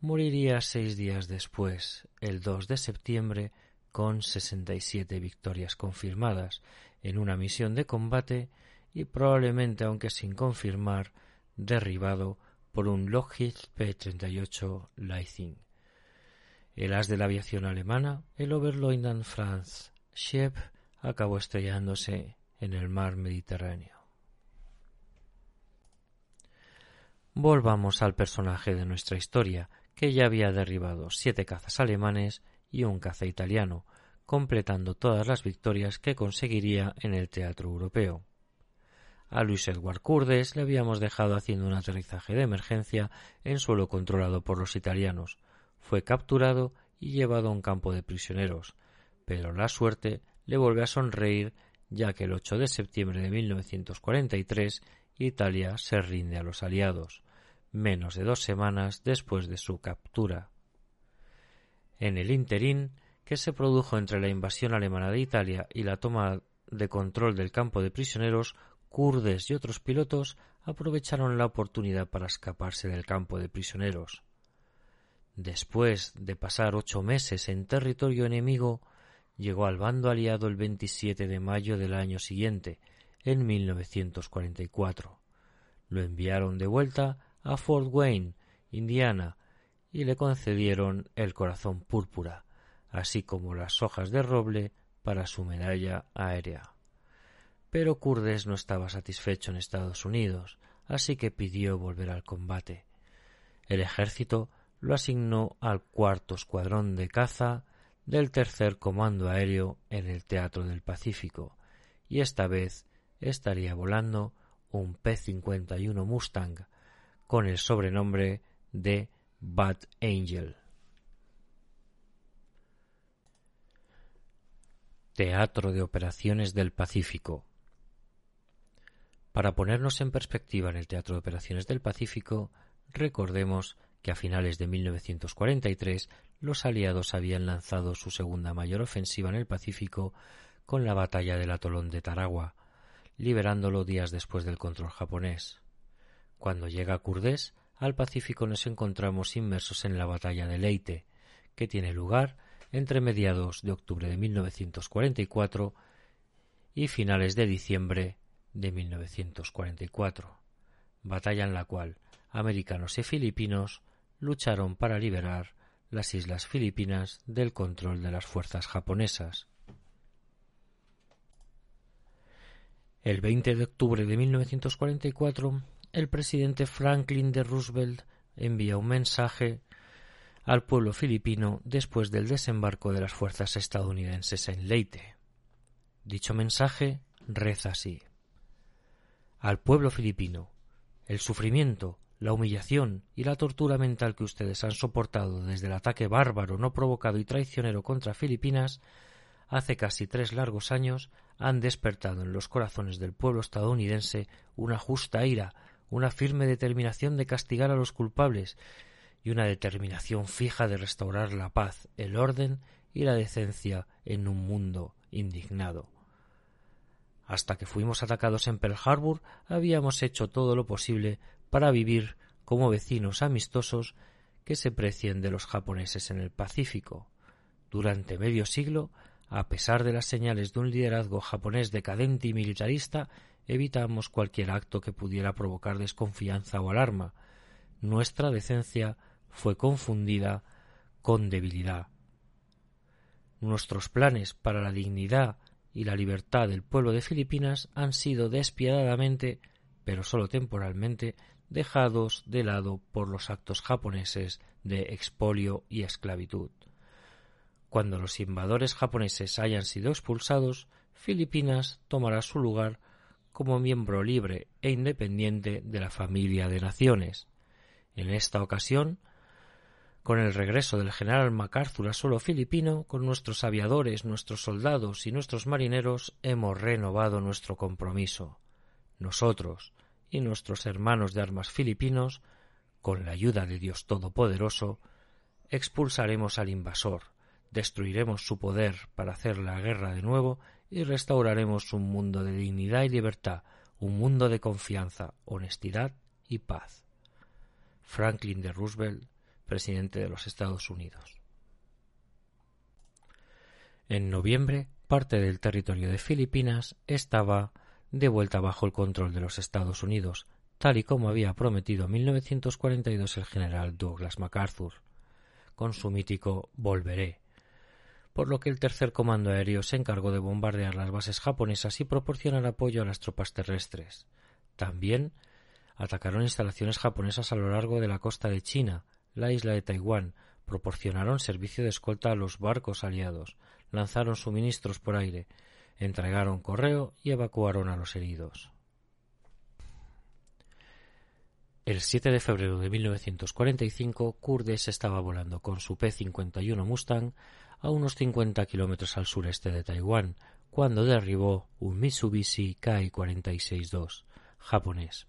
moriría 0.00 0.60
seis 0.60 0.98
días 0.98 1.28
después, 1.28 2.06
el 2.20 2.40
2 2.40 2.68
de 2.68 2.76
septiembre, 2.76 3.52
con 3.90 4.20
67 4.20 5.18
victorias 5.18 5.76
confirmadas 5.76 6.60
en 7.02 7.16
una 7.16 7.38
misión 7.38 7.74
de 7.74 7.86
combate 7.86 8.50
y 8.92 9.06
probablemente, 9.06 9.84
aunque 9.84 10.10
sin 10.10 10.34
confirmar, 10.34 11.12
derribado 11.56 12.36
por 12.70 12.86
un 12.86 13.10
Lockheed 13.10 13.54
P-38 13.74 14.88
Lightning. 14.96 15.56
El 16.76 16.92
as 16.92 17.08
de 17.08 17.16
la 17.16 17.24
aviación 17.24 17.64
alemana, 17.64 18.24
el 18.36 18.52
Oberleutnant 18.52 19.24
Franz 19.24 19.92
Schiep, 20.14 20.54
acabó 21.00 21.38
estrellándose 21.38 22.36
en 22.60 22.74
el 22.74 22.90
mar 22.90 23.16
Mediterráneo. 23.16 24.03
Volvamos 27.36 28.00
al 28.00 28.14
personaje 28.14 28.76
de 28.76 28.86
nuestra 28.86 29.16
historia, 29.16 29.68
que 29.96 30.12
ya 30.12 30.26
había 30.26 30.52
derribado 30.52 31.10
siete 31.10 31.44
cazas 31.44 31.80
alemanes 31.80 32.42
y 32.70 32.84
un 32.84 33.00
caza 33.00 33.26
italiano, 33.26 33.84
completando 34.24 34.94
todas 34.94 35.26
las 35.26 35.42
victorias 35.42 35.98
que 35.98 36.14
conseguiría 36.14 36.94
en 37.00 37.12
el 37.12 37.28
teatro 37.28 37.70
europeo. 37.70 38.22
A 39.30 39.42
Luis 39.42 39.66
Edward 39.66 39.98
Curdes 40.00 40.54
le 40.54 40.62
habíamos 40.62 41.00
dejado 41.00 41.34
haciendo 41.34 41.66
un 41.66 41.74
aterrizaje 41.74 42.34
de 42.34 42.42
emergencia 42.42 43.10
en 43.42 43.58
suelo 43.58 43.88
controlado 43.88 44.42
por 44.42 44.60
los 44.60 44.76
italianos. 44.76 45.38
Fue 45.80 46.04
capturado 46.04 46.72
y 47.00 47.14
llevado 47.14 47.48
a 47.48 47.52
un 47.52 47.62
campo 47.62 47.92
de 47.92 48.04
prisioneros, 48.04 48.76
pero 49.24 49.52
la 49.52 49.66
suerte 49.66 50.22
le 50.46 50.56
vuelve 50.56 50.84
a 50.84 50.86
sonreír 50.86 51.52
ya 51.90 52.12
que 52.12 52.24
el 52.24 52.32
8 52.32 52.58
de 52.58 52.68
septiembre 52.68 53.22
de 53.22 53.30
1943 53.30 54.82
Italia 55.18 55.76
se 55.78 56.00
rinde 56.00 56.38
a 56.38 56.42
los 56.44 56.62
aliados 56.62 57.23
menos 57.74 58.14
de 58.14 58.24
dos 58.24 58.42
semanas 58.42 59.02
después 59.04 59.48
de 59.48 59.58
su 59.58 59.78
captura. 59.80 60.48
En 61.98 62.16
el 62.16 62.30
interín 62.30 62.92
que 63.24 63.36
se 63.36 63.52
produjo 63.52 63.98
entre 63.98 64.20
la 64.20 64.28
invasión 64.28 64.74
alemana 64.74 65.10
de 65.10 65.18
Italia 65.18 65.66
y 65.72 65.82
la 65.82 65.96
toma 65.96 66.40
de 66.70 66.88
control 66.88 67.34
del 67.34 67.50
campo 67.50 67.82
de 67.82 67.90
prisioneros, 67.90 68.54
kurdes 68.88 69.50
y 69.50 69.54
otros 69.54 69.80
pilotos 69.80 70.36
aprovecharon 70.62 71.36
la 71.36 71.46
oportunidad 71.46 72.08
para 72.08 72.26
escaparse 72.26 72.88
del 72.88 73.04
campo 73.04 73.38
de 73.38 73.48
prisioneros. 73.48 74.22
Después 75.34 76.12
de 76.16 76.36
pasar 76.36 76.76
ocho 76.76 77.02
meses 77.02 77.48
en 77.48 77.66
territorio 77.66 78.24
enemigo, 78.24 78.80
llegó 79.36 79.66
al 79.66 79.78
bando 79.78 80.10
aliado 80.10 80.46
el 80.46 80.54
27 80.54 81.26
de 81.26 81.40
mayo 81.40 81.76
del 81.76 81.94
año 81.94 82.20
siguiente, 82.20 82.78
en 83.24 83.44
1944. 83.46 85.18
Lo 85.88 86.02
enviaron 86.02 86.56
de 86.56 86.66
vuelta 86.66 87.18
a 87.44 87.56
Fort 87.56 87.88
Wayne, 87.90 88.34
Indiana, 88.70 89.36
y 89.92 90.04
le 90.04 90.16
concedieron 90.16 91.08
el 91.14 91.34
corazón 91.34 91.80
púrpura, 91.80 92.44
así 92.90 93.22
como 93.22 93.54
las 93.54 93.82
hojas 93.82 94.10
de 94.10 94.22
roble 94.22 94.72
para 95.02 95.26
su 95.26 95.44
medalla 95.44 96.06
aérea. 96.14 96.74
Pero 97.70 97.98
Curdes 98.00 98.46
no 98.46 98.54
estaba 98.54 98.88
satisfecho 98.88 99.50
en 99.50 99.58
Estados 99.58 100.04
Unidos, 100.04 100.58
así 100.86 101.16
que 101.16 101.30
pidió 101.30 101.78
volver 101.78 102.10
al 102.10 102.24
combate. 102.24 102.86
El 103.68 103.80
ejército 103.80 104.48
lo 104.80 104.94
asignó 104.94 105.56
al 105.60 105.82
cuarto 105.82 106.34
escuadrón 106.34 106.96
de 106.96 107.08
caza 107.08 107.64
del 108.06 108.30
tercer 108.30 108.78
comando 108.78 109.28
aéreo 109.28 109.78
en 109.90 110.06
el 110.06 110.24
Teatro 110.24 110.64
del 110.64 110.82
Pacífico, 110.82 111.56
y 112.08 112.20
esta 112.20 112.46
vez 112.46 112.86
estaría 113.20 113.74
volando 113.74 114.34
un 114.70 114.94
P-51 114.94 116.04
Mustang 116.04 116.66
con 117.26 117.46
el 117.46 117.58
sobrenombre 117.58 118.42
de 118.72 119.08
Bad 119.40 119.78
Angel. 120.00 120.56
Teatro 125.14 125.72
de 125.72 125.82
Operaciones 125.82 126.54
del 126.54 126.72
Pacífico. 126.72 127.44
Para 129.32 129.54
ponernos 129.54 130.00
en 130.00 130.10
perspectiva 130.10 130.70
en 130.70 130.76
el 130.76 130.86
Teatro 130.86 131.14
de 131.14 131.20
Operaciones 131.20 131.66
del 131.66 131.80
Pacífico, 131.80 132.50
recordemos 132.92 133.76
que 134.02 134.10
a 134.10 134.16
finales 134.16 134.58
de 134.58 134.66
1943 134.66 136.08
los 136.40 136.64
aliados 136.64 137.14
habían 137.14 137.46
lanzado 137.46 137.94
su 137.94 138.10
segunda 138.10 138.54
mayor 138.54 138.82
ofensiva 138.82 139.30
en 139.30 139.36
el 139.36 139.46
Pacífico 139.46 140.12
con 140.66 140.84
la 140.84 140.94
batalla 140.94 141.36
del 141.36 141.50
atolón 141.50 141.90
de 141.90 142.02
Taragua, 142.02 142.54
liberándolo 143.16 143.84
días 143.84 144.10
después 144.10 144.44
del 144.44 144.58
control 144.58 144.90
japonés. 144.90 145.63
Cuando 146.44 146.68
llega 146.68 146.98
Kurdés 146.98 147.54
al 147.74 147.94
Pacífico 147.94 148.46
nos 148.46 148.66
encontramos 148.66 149.34
inmersos 149.34 149.86
en 149.86 149.96
la 149.96 150.04
batalla 150.04 150.46
de 150.46 150.58
Leyte, 150.58 151.06
que 151.54 151.66
tiene 151.66 151.94
lugar 151.94 152.36
entre 152.70 153.00
mediados 153.00 153.62
de 153.62 153.72
octubre 153.72 154.10
de 154.10 154.18
1944 154.18 155.72
y 156.74 156.88
finales 156.88 157.34
de 157.34 157.46
diciembre 157.46 158.18
de 158.52 158.72
1944, 158.72 160.38
batalla 161.02 161.44
en 161.44 161.54
la 161.54 161.64
cual 161.64 161.96
americanos 162.28 162.98
y 162.98 163.04
filipinos 163.04 163.80
lucharon 164.20 164.76
para 164.76 164.98
liberar 164.98 165.54
las 165.88 166.12
islas 166.12 166.46
filipinas 166.46 167.22
del 167.24 167.54
control 167.54 168.02
de 168.02 168.10
las 168.10 168.26
fuerzas 168.26 168.66
japonesas. 168.66 169.46
El 173.02 173.22
20 173.22 173.54
de 173.54 173.64
octubre 173.64 174.04
de 174.04 174.16
1944 174.18 175.62
el 175.94 176.08
presidente 176.08 176.66
Franklin 176.66 177.30
D. 177.30 177.44
Roosevelt 177.44 178.02
envía 178.36 178.76
un 178.76 178.88
mensaje 178.88 179.60
al 180.42 180.64
pueblo 180.64 180.92
filipino 180.92 181.60
después 181.64 182.10
del 182.10 182.26
desembarco 182.26 182.92
de 182.92 183.00
las 183.00 183.12
fuerzas 183.12 183.56
estadounidenses 183.56 184.48
en 184.48 184.66
Leyte. 184.66 185.14
Dicho 186.04 186.34
mensaje 186.34 187.00
reza 187.28 187.70
así 187.70 188.02
Al 189.38 189.60
pueblo 189.60 189.92
filipino, 189.92 190.50
el 191.06 191.20
sufrimiento, 191.20 192.00
la 192.18 192.32
humillación 192.32 193.04
y 193.14 193.22
la 193.22 193.36
tortura 193.36 193.78
mental 193.78 194.16
que 194.16 194.24
ustedes 194.24 194.64
han 194.64 194.72
soportado 194.72 195.44
desde 195.44 195.68
el 195.68 195.74
ataque 195.74 196.08
bárbaro, 196.08 196.58
no 196.58 196.72
provocado 196.72 197.18
y 197.18 197.24
traicionero 197.24 197.84
contra 197.84 198.14
Filipinas 198.14 198.80
hace 199.46 199.76
casi 199.76 200.08
tres 200.08 200.32
largos 200.32 200.72
años 200.72 201.10
han 201.38 201.60
despertado 201.60 202.22
en 202.22 202.32
los 202.32 202.48
corazones 202.48 202.98
del 202.98 203.12
pueblo 203.12 203.40
estadounidense 203.40 204.26
una 204.56 204.78
justa 204.78 205.24
ira 205.24 205.54
una 205.90 206.10
firme 206.10 206.46
determinación 206.46 207.16
de 207.16 207.26
castigar 207.26 207.70
a 207.70 207.76
los 207.76 207.92
culpables 207.92 208.56
y 209.22 209.30
una 209.30 209.44
determinación 209.44 210.26
fija 210.26 210.68
de 210.68 210.76
restaurar 210.76 211.32
la 211.32 211.48
paz, 211.48 211.88
el 211.96 212.16
orden 212.16 212.60
y 212.92 213.04
la 213.04 213.14
decencia 213.14 213.86
en 214.04 214.28
un 214.28 214.46
mundo 214.46 214.94
indignado. 215.10 215.88
Hasta 217.26 217.56
que 217.56 217.66
fuimos 217.66 218.02
atacados 218.02 218.46
en 218.48 218.58
Pearl 218.58 218.76
Harbor 218.84 219.22
habíamos 219.46 220.02
hecho 220.02 220.28
todo 220.28 220.54
lo 220.54 220.66
posible 220.66 221.18
para 221.50 221.70
vivir 221.70 222.16
como 222.44 222.68
vecinos 222.68 223.22
amistosos 223.22 223.94
que 224.44 224.56
se 224.56 224.70
precien 224.70 225.22
de 225.22 225.30
los 225.30 225.46
japoneses 225.46 226.10
en 226.10 226.20
el 226.20 226.30
Pacífico. 226.30 227.08
Durante 227.70 228.18
medio 228.18 228.44
siglo, 228.44 228.90
a 229.28 229.48
pesar 229.48 229.84
de 229.84 229.92
las 229.92 230.04
señales 230.04 230.52
de 230.52 230.60
un 230.60 230.70
liderazgo 230.70 231.20
japonés 231.20 231.70
decadente 231.70 232.28
y 232.28 232.34
militarista, 232.34 233.08
evitamos 233.46 234.08
cualquier 234.08 234.50
acto 234.50 234.80
que 234.80 234.92
pudiera 234.92 235.34
provocar 235.34 235.78
desconfianza 235.78 236.60
o 236.60 236.70
alarma. 236.70 237.14
Nuestra 237.80 238.30
decencia 238.30 238.96
fue 239.28 239.56
confundida 239.56 240.42
con 241.02 241.28
debilidad. 241.30 241.88
Nuestros 243.40 243.88
planes 243.88 244.32
para 244.32 244.62
la 244.62 244.72
dignidad 244.72 245.36
y 245.72 245.84
la 245.84 245.96
libertad 245.96 246.48
del 246.48 246.62
pueblo 246.62 246.92
de 246.92 247.02
Filipinas 247.02 247.68
han 247.74 247.92
sido 247.92 248.28
despiadadamente, 248.28 249.40
pero 249.84 250.02
solo 250.02 250.28
temporalmente, 250.28 251.16
dejados 251.50 252.22
de 252.26 252.44
lado 252.44 252.80
por 252.92 253.08
los 253.08 253.28
actos 253.28 253.60
japoneses 253.60 254.40
de 254.62 254.94
expolio 254.94 255.64
y 255.68 255.82
esclavitud. 255.82 256.50
Cuando 257.68 257.98
los 257.98 258.20
invadores 258.20 258.74
japoneses 258.74 259.38
hayan 259.38 259.64
sido 259.64 259.90
expulsados, 259.90 260.68
Filipinas 260.94 261.80
tomará 261.88 262.22
su 262.22 262.38
lugar 262.38 262.78
como 263.34 263.58
miembro 263.58 264.04
libre 264.04 264.46
e 264.62 264.70
independiente 264.70 265.60
de 265.62 265.80
la 265.80 265.90
familia 265.90 266.48
de 266.48 266.60
naciones. 266.60 267.26
En 267.96 268.08
esta 268.08 268.40
ocasión, 268.40 269.00
Con 270.04 270.18
el 270.18 270.34
regreso 270.34 270.76
del 270.76 270.92
general 270.92 271.30
MacArthur 271.30 271.88
a 271.88 271.94
suelo 271.94 272.20
filipino, 272.20 272.84
con 272.84 273.06
nuestros 273.06 273.42
aviadores, 273.42 274.04
nuestros 274.04 274.42
soldados 274.42 275.06
y 275.06 275.12
nuestros 275.12 275.46
marineros 275.46 276.14
hemos 276.22 276.60
renovado 276.60 277.22
nuestro 277.22 277.56
compromiso. 277.56 278.38
Nosotros 278.98 279.72
y 280.10 280.20
nuestros 280.20 280.66
hermanos 280.66 281.14
de 281.14 281.22
armas 281.22 281.48
filipinos, 281.50 282.20
con 282.82 283.06
la 283.06 283.12
ayuda 283.12 283.46
de 283.46 283.58
Dios 283.58 283.86
Todopoderoso, 283.86 284.78
expulsaremos 285.48 286.38
al 286.38 286.50
invasor, 286.50 287.04
destruiremos 287.50 288.26
su 288.26 288.38
poder 288.38 288.76
para 288.94 289.14
hacer 289.14 289.38
la 289.38 289.58
guerra 289.60 289.94
de 289.94 290.02
nuevo 290.02 290.38
y 290.70 290.84
restauraremos 290.84 291.72
un 291.72 291.90
mundo 291.90 292.24
de 292.24 292.32
dignidad 292.32 292.82
y 292.82 292.88
libertad, 292.88 293.42
un 293.78 293.98
mundo 293.98 294.28
de 294.28 294.40
confianza, 294.40 295.14
honestidad 295.24 295.92
y 296.28 296.38
paz. 296.38 296.84
Franklin 297.82 298.40
de 298.40 298.52
Roosevelt, 298.52 299.04
presidente 299.46 300.00
de 300.00 300.08
los 300.08 300.26
Estados 300.26 300.70
Unidos. 300.70 301.20
En 303.88 304.10
noviembre, 304.10 304.68
parte 304.88 305.20
del 305.20 305.40
territorio 305.40 305.90
de 305.90 305.98
Filipinas 305.98 306.74
estaba 306.86 307.52
de 307.90 308.08
vuelta 308.08 308.40
bajo 308.40 308.66
el 308.66 308.72
control 308.72 309.12
de 309.12 309.20
los 309.20 309.38
Estados 309.38 309.82
Unidos, 309.82 310.26
tal 310.58 310.78
y 310.78 310.82
como 310.82 311.08
había 311.08 311.34
prometido 311.34 311.84
en 311.84 311.92
1942 311.92 313.16
el 313.18 313.24
general 313.26 313.76
Douglas 313.76 314.18
MacArthur, 314.18 314.72
con 315.54 315.74
su 315.74 315.90
mítico 315.90 316.48
Volveré, 316.54 317.20
por 318.14 318.28
lo 318.28 318.38
que 318.38 318.48
el 318.48 318.60
tercer 318.60 318.92
comando 318.92 319.30
aéreo 319.30 319.62
se 319.64 319.76
encargó 319.76 320.12
de 320.12 320.20
bombardear 320.20 320.76
las 320.76 320.90
bases 320.90 321.20
japonesas 321.20 321.80
y 321.80 321.84
proporcionar 321.84 322.46
apoyo 322.46 322.80
a 322.80 322.84
las 322.84 323.00
tropas 323.00 323.32
terrestres. 323.32 324.06
También 324.54 325.12
atacaron 325.76 326.22
instalaciones 326.22 326.78
japonesas 326.78 327.32
a 327.32 327.36
lo 327.36 327.50
largo 327.50 327.80
de 327.80 327.88
la 327.88 327.98
costa 327.98 328.28
de 328.28 328.40
China, 328.40 328.84
la 329.14 329.32
isla 329.32 329.52
de 329.52 329.62
Taiwán, 329.62 330.14
proporcionaron 330.46 331.18
servicio 331.18 331.64
de 331.64 331.70
escolta 331.70 332.12
a 332.12 332.14
los 332.14 332.38
barcos 332.38 332.84
aliados, 332.84 333.36
lanzaron 333.72 334.14
suministros 334.14 334.78
por 334.78 334.94
aire, 334.94 335.26
entregaron 335.76 336.40
correo 336.40 336.94
y 337.02 337.10
evacuaron 337.10 337.68
a 337.68 337.76
los 337.76 337.96
heridos. 337.96 338.52
El 341.66 341.80
7 341.80 342.12
de 342.12 342.20
febrero 342.20 342.58
de 342.58 342.70
1945, 342.70 344.12
Kurdes 344.20 344.68
estaba 344.68 345.00
volando 345.00 345.40
con 345.40 345.58
su 345.58 345.76
P-51 345.76 346.64
Mustang 346.64 347.12
a 347.64 347.70
unos 347.70 347.94
50 347.94 348.44
kilómetros 348.44 348.98
al 348.98 349.06
sureste 349.06 349.50
de 349.50 349.64
Taiwán, 349.64 350.16
cuando 350.50 350.84
derribó 350.84 351.48
un 351.58 351.80
Mitsubishi 351.80 352.56
Kai-46-2 352.56 354.04
japonés. 354.36 355.06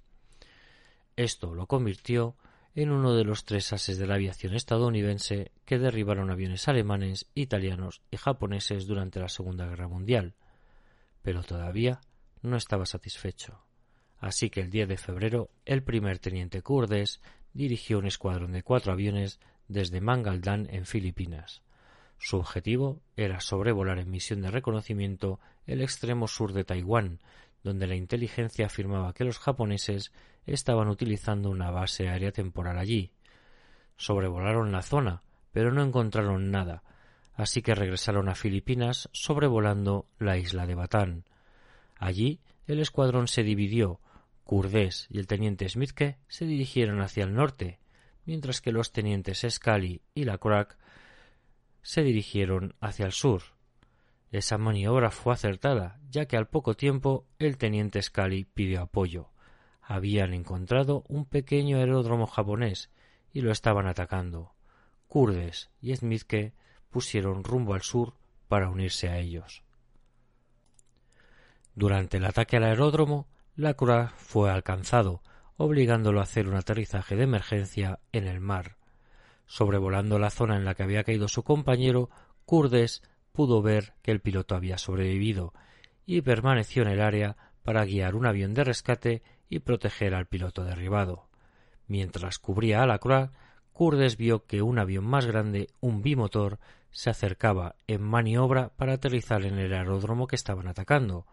Esto 1.18 1.54
lo 1.54 1.68
convirtió 1.68 2.38
en 2.74 2.92
uno 2.92 3.14
de 3.14 3.26
los 3.26 3.44
tres 3.44 3.74
ases 3.74 3.98
de 3.98 4.08
la 4.08 4.16
aviación 4.16 4.54
estadounidense 4.54 5.52
que 5.66 5.80
derribaron 5.80 6.32
aviones 6.32 6.70
alemanes, 6.70 7.26
italianos 7.36 8.02
y 8.10 8.16
japoneses 8.16 8.88
durante 8.88 9.20
la 9.20 9.28
Segunda 9.28 9.68
Guerra 9.68 9.90
Mundial. 9.90 10.34
Pero 11.24 11.44
todavía 11.44 12.00
no 12.42 12.56
estaba 12.56 12.86
satisfecho. 12.86 13.66
Así 14.18 14.50
que 14.50 14.62
el 14.62 14.70
10 14.70 14.88
de 14.88 14.98
febrero 14.98 15.50
el 15.66 15.84
primer 15.84 16.20
teniente 16.20 16.62
Kurdes 16.62 17.20
dirigió 17.52 18.00
un 18.00 18.06
escuadrón 18.06 18.54
de 18.54 18.64
cuatro 18.64 18.94
aviones 18.94 19.42
desde 19.68 20.00
Mangaldan 20.00 20.70
en 20.70 20.86
Filipinas. 20.86 21.65
Su 22.18 22.38
objetivo 22.38 23.02
era 23.16 23.40
sobrevolar 23.40 24.00
en 24.00 24.10
misión 24.10 24.42
de 24.42 24.52
reconocimiento 24.52 25.40
el 25.68 25.82
extremo 25.82 26.28
sur 26.28 26.54
de 26.54 26.64
Taiwán, 26.64 27.20
donde 27.64 27.88
la 27.88 27.96
inteligencia 27.96 28.68
afirmaba 28.68 29.14
que 29.14 29.24
los 29.24 29.40
japoneses 29.40 30.12
estaban 30.46 30.88
utilizando 30.88 31.50
una 31.50 31.72
base 31.72 32.08
aérea 32.08 32.32
temporal 32.32 32.78
allí. 32.78 33.12
Sobrevolaron 33.98 34.72
la 34.72 34.82
zona, 34.82 35.24
pero 35.52 35.72
no 35.72 35.84
encontraron 35.84 36.52
nada, 36.52 36.84
así 37.34 37.62
que 37.62 37.76
regresaron 37.76 38.30
a 38.30 38.36
Filipinas 38.36 39.10
sobrevolando 39.14 40.08
la 40.20 40.38
isla 40.38 40.66
de 40.68 40.76
Batán. 40.76 41.26
Allí 41.98 42.40
el 42.68 42.80
escuadrón 42.80 43.28
se 43.28 43.44
dividió, 43.44 44.00
Kurdés 44.44 45.08
y 45.10 45.18
el 45.18 45.28
teniente 45.28 45.68
Smithke 45.68 46.18
se 46.28 46.46
dirigieron 46.46 47.02
hacia 47.02 47.24
el 47.24 47.34
norte, 47.34 47.80
mientras 48.26 48.62
que 48.62 48.72
los 48.72 48.92
tenientes 48.92 49.46
Scully 49.50 50.02
y 50.14 50.26
la 50.26 50.38
Crack 50.38 50.78
se 51.86 52.02
dirigieron 52.02 52.74
hacia 52.82 53.06
el 53.06 53.12
sur. 53.12 53.44
Esa 54.32 54.58
maniobra 54.58 55.12
fue 55.12 55.34
acertada, 55.34 56.00
ya 56.10 56.26
que 56.26 56.36
al 56.36 56.48
poco 56.48 56.74
tiempo 56.74 57.28
el 57.38 57.60
teniente 57.60 58.02
Scully 58.02 58.44
pidió 58.44 58.82
apoyo. 58.82 59.30
Habían 59.84 60.34
encontrado 60.34 61.04
un 61.08 61.26
pequeño 61.26 61.78
aeródromo 61.78 62.26
japonés 62.26 62.90
y 63.34 63.42
lo 63.42 63.52
estaban 63.52 63.86
atacando. 63.86 64.56
Kurdes 65.08 65.70
y 65.80 65.96
Smithke 65.96 66.54
pusieron 66.90 67.44
rumbo 67.44 67.76
al 67.76 67.84
sur 67.84 68.16
para 68.48 68.70
unirse 68.70 69.08
a 69.10 69.20
ellos. 69.20 69.64
Durante 71.76 72.18
el 72.18 72.26
ataque 72.26 72.58
al 72.58 72.64
aeródromo, 72.64 73.28
Lacroix 73.56 74.12
fue 74.18 74.50
alcanzado, 74.50 75.22
obligándolo 75.56 76.20
a 76.20 76.24
hacer 76.24 76.48
un 76.48 76.56
aterrizaje 76.56 77.16
de 77.16 77.26
emergencia 77.26 78.00
en 78.12 78.26
el 78.26 78.40
mar. 78.40 78.76
Sobrevolando 79.46 80.20
la 80.20 80.30
zona 80.30 80.56
en 80.56 80.66
la 80.66 80.76
que 80.76 80.84
había 80.84 81.04
caído 81.04 81.28
su 81.28 81.44
compañero, 81.44 82.10
Kurdes 82.46 83.04
pudo 83.32 83.62
ver 83.62 83.94
que 84.02 84.12
el 84.12 84.22
piloto 84.22 84.56
había 84.56 84.78
sobrevivido 84.78 85.54
y 86.06 86.22
permaneció 86.22 86.84
en 86.84 86.90
el 86.90 87.02
área 87.02 87.36
para 87.64 87.86
guiar 87.86 88.16
un 88.16 88.26
avión 88.26 88.54
de 88.54 88.64
rescate 88.64 89.24
y 89.50 89.60
proteger 89.60 90.14
al 90.14 90.28
piloto 90.28 90.64
derribado. 90.64 91.28
Mientras 91.88 92.40
cubría 92.40 92.84
a 92.84 92.88
la 92.88 93.00
Croix, 93.00 93.32
Kurdes 93.74 94.18
vio 94.18 94.46
que 94.46 94.62
un 94.62 94.80
avión 94.80 95.06
más 95.06 95.26
grande, 95.26 95.68
un 95.82 96.02
bimotor, 96.02 96.60
se 96.92 97.10
acercaba 97.10 97.76
en 97.88 98.02
maniobra 98.02 98.70
para 98.78 98.94
aterrizar 98.94 99.44
en 99.44 99.60
el 99.60 99.74
aeródromo 99.74 100.28
que 100.28 100.38
estaban 100.38 100.68
atacando. 100.68 101.28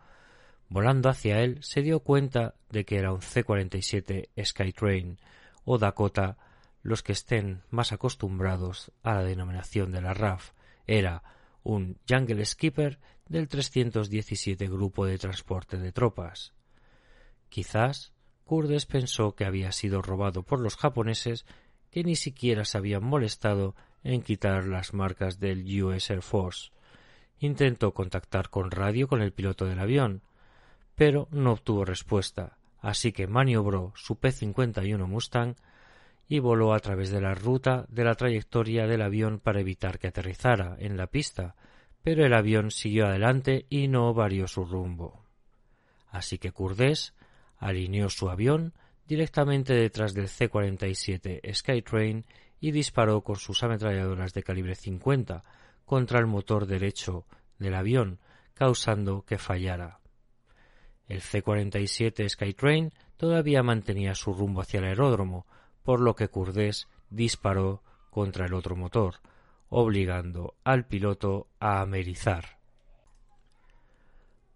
Volando 0.69 1.09
hacia 1.09 1.41
él, 1.41 1.59
se 1.63 1.83
dio 1.83 2.01
cuenta 2.01 2.57
de 2.69 2.85
que 2.85 2.99
era 2.99 3.13
un 3.13 3.23
C-47 3.23 4.31
Skytrain 4.45 5.21
o 5.65 5.79
Dakota. 5.79 6.37
Los 6.83 7.03
que 7.03 7.13
estén 7.13 7.63
más 7.71 7.93
acostumbrados 7.93 8.93
a 9.03 9.15
la 9.15 9.23
denominación 9.23 9.93
de 9.93 10.01
la 10.01 10.15
RAF 10.15 10.53
era 10.87 11.23
un 11.63 11.99
Jungle 12.09 12.45
Skipper 12.45 12.99
del 13.29 13.49
317 13.49 14.67
Grupo 14.69 15.07
de 15.07 15.19
Transporte 15.19 15.79
de 15.79 15.93
Tropas. 15.93 16.53
Quizás 17.49 18.13
Kurdes 18.45 18.87
pensó 18.87 19.35
que 19.35 19.45
había 19.45 19.73
sido 19.73 20.03
robado 20.03 20.43
por 20.43 20.61
los 20.61 20.77
japoneses 20.77 21.47
que 21.91 22.03
ni 22.03 22.17
siquiera 22.17 22.65
se 22.65 22.79
habían 22.79 23.05
molestado 23.05 23.77
en 24.03 24.23
quitar 24.23 24.67
las 24.67 24.93
marcas 24.93 25.39
del 25.39 25.65
US 25.83 26.11
Air 26.11 26.23
Force. 26.23 26.71
Intentó 27.39 27.95
contactar 27.95 28.51
con 28.51 28.71
radio 28.71 29.07
con 29.07 29.23
el 29.23 29.33
piloto 29.33 29.67
del 29.67 29.79
avión, 29.79 30.23
pero 30.95 31.29
no 31.31 31.53
obtuvo 31.53 31.85
respuesta, 31.85 32.59
así 32.81 33.13
que 33.13 33.27
maniobró 33.27 33.93
su 33.95 34.17
P-51 34.17 35.07
Mustang 35.07 35.55
y 36.33 36.39
voló 36.39 36.73
a 36.73 36.81
través 36.81 37.11
de 37.11 37.21
la 37.21 37.35
ruta 37.35 37.85
de 37.91 38.05
la 38.05 38.15
trayectoria 38.15 38.87
del 38.87 39.03
avión 39.03 39.39
para 39.39 39.61
evitar 39.61 39.99
que 39.99 40.07
aterrizara 40.07 40.77
en 40.79 40.97
la 40.97 41.07
pista, 41.07 41.57
pero 42.03 42.25
el 42.25 42.33
avión 42.33 42.71
siguió 42.71 43.05
adelante 43.05 43.67
y 43.69 43.87
no 43.87 44.15
varió 44.15 44.49
su 44.49 44.65
rumbo. 44.65 45.27
Así 46.09 46.39
que 46.39 46.51
Kurdés 46.51 47.13
alineó 47.59 48.09
su 48.09 48.31
avión 48.31 48.73
directamente 49.07 49.75
detrás 49.75 50.15
del 50.15 50.31
C-47 50.31 51.55
Skytrain 51.55 52.25
y 52.61 52.71
disparó 52.71 53.21
con 53.21 53.37
sus 53.37 53.63
ametralladoras 53.63 54.33
de 54.33 54.43
calibre 54.43 54.75
50 54.75 55.45
contra 55.85 56.19
el 56.19 56.29
motor 56.29 56.65
derecho 56.65 57.27
del 57.59 57.75
avión, 57.75 58.21
causando 58.55 59.27
que 59.27 59.37
fallara. 59.37 60.01
El 61.09 61.21
C-47 61.21 62.27
Skytrain 62.27 62.91
todavía 63.19 63.63
mantenía 63.63 64.15
su 64.15 64.33
rumbo 64.33 64.63
hacia 64.63 64.79
el 64.79 64.87
aeródromo, 64.87 65.45
por 65.83 66.01
lo 66.01 66.15
que 66.15 66.29
Kurdés 66.29 66.89
disparó 67.11 67.83
contra 68.11 68.47
el 68.47 68.55
otro 68.55 68.77
motor, 68.77 69.17
obligando 69.69 70.55
al 70.65 70.87
piloto 70.87 71.49
a 71.59 71.81
amerizar. 71.81 72.59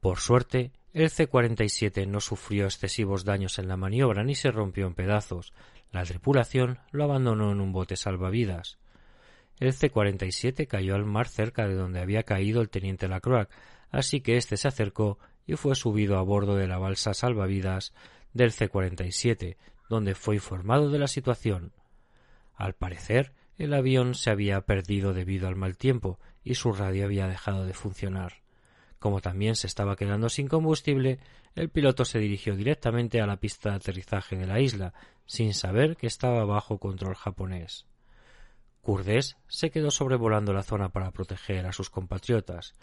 Por 0.00 0.18
suerte, 0.18 0.72
el 0.92 1.10
C-47 1.10 2.06
no 2.06 2.20
sufrió 2.20 2.64
excesivos 2.64 3.24
daños 3.24 3.58
en 3.58 3.68
la 3.68 3.76
maniobra 3.76 4.24
ni 4.24 4.34
se 4.34 4.50
rompió 4.50 4.86
en 4.86 4.94
pedazos. 4.94 5.52
La 5.90 6.04
tripulación 6.04 6.78
lo 6.90 7.04
abandonó 7.04 7.52
en 7.52 7.60
un 7.60 7.72
bote 7.72 7.96
salvavidas. 7.96 8.78
El 9.58 9.72
C-47 9.72 10.66
cayó 10.66 10.94
al 10.94 11.04
mar 11.04 11.28
cerca 11.28 11.66
de 11.66 11.74
donde 11.74 12.00
había 12.00 12.22
caído 12.22 12.60
el 12.60 12.68
teniente 12.68 13.08
Lacroix, 13.08 13.48
así 13.90 14.20
que 14.20 14.36
éste 14.36 14.56
se 14.56 14.68
acercó 14.68 15.18
y 15.46 15.56
fue 15.56 15.74
subido 15.74 16.18
a 16.18 16.22
bordo 16.22 16.56
de 16.56 16.66
la 16.66 16.78
balsa 16.78 17.14
salvavidas 17.14 17.94
del 18.32 18.52
C-47, 18.52 19.56
donde 19.88 20.14
fue 20.14 20.36
informado 20.36 20.90
de 20.90 20.98
la 20.98 21.08
situación. 21.08 21.72
Al 22.54 22.74
parecer, 22.74 23.32
el 23.58 23.72
avión 23.74 24.14
se 24.14 24.30
había 24.30 24.60
perdido 24.62 25.14
debido 25.14 25.48
al 25.48 25.56
mal 25.56 25.76
tiempo 25.76 26.18
y 26.44 26.54
su 26.54 26.72
radio 26.72 27.04
había 27.04 27.26
dejado 27.26 27.64
de 27.64 27.72
funcionar. 27.72 28.42
Como 28.98 29.20
también 29.20 29.56
se 29.56 29.66
estaba 29.66 29.96
quedando 29.96 30.28
sin 30.28 30.48
combustible, 30.48 31.18
el 31.54 31.70
piloto 31.70 32.04
se 32.04 32.18
dirigió 32.18 32.56
directamente 32.56 33.20
a 33.20 33.26
la 33.26 33.36
pista 33.36 33.70
de 33.70 33.76
aterrizaje 33.76 34.36
de 34.36 34.46
la 34.46 34.60
isla, 34.60 34.94
sin 35.26 35.54
saber 35.54 35.96
que 35.96 36.06
estaba 36.06 36.44
bajo 36.44 36.78
control 36.78 37.14
japonés. 37.14 37.86
Curdés 38.80 39.36
se 39.48 39.70
quedó 39.70 39.90
sobrevolando 39.90 40.52
la 40.52 40.62
zona 40.62 40.90
para 40.90 41.10
proteger 41.10 41.66
a 41.66 41.72
sus 41.72 41.90
compatriotas, 41.90 42.74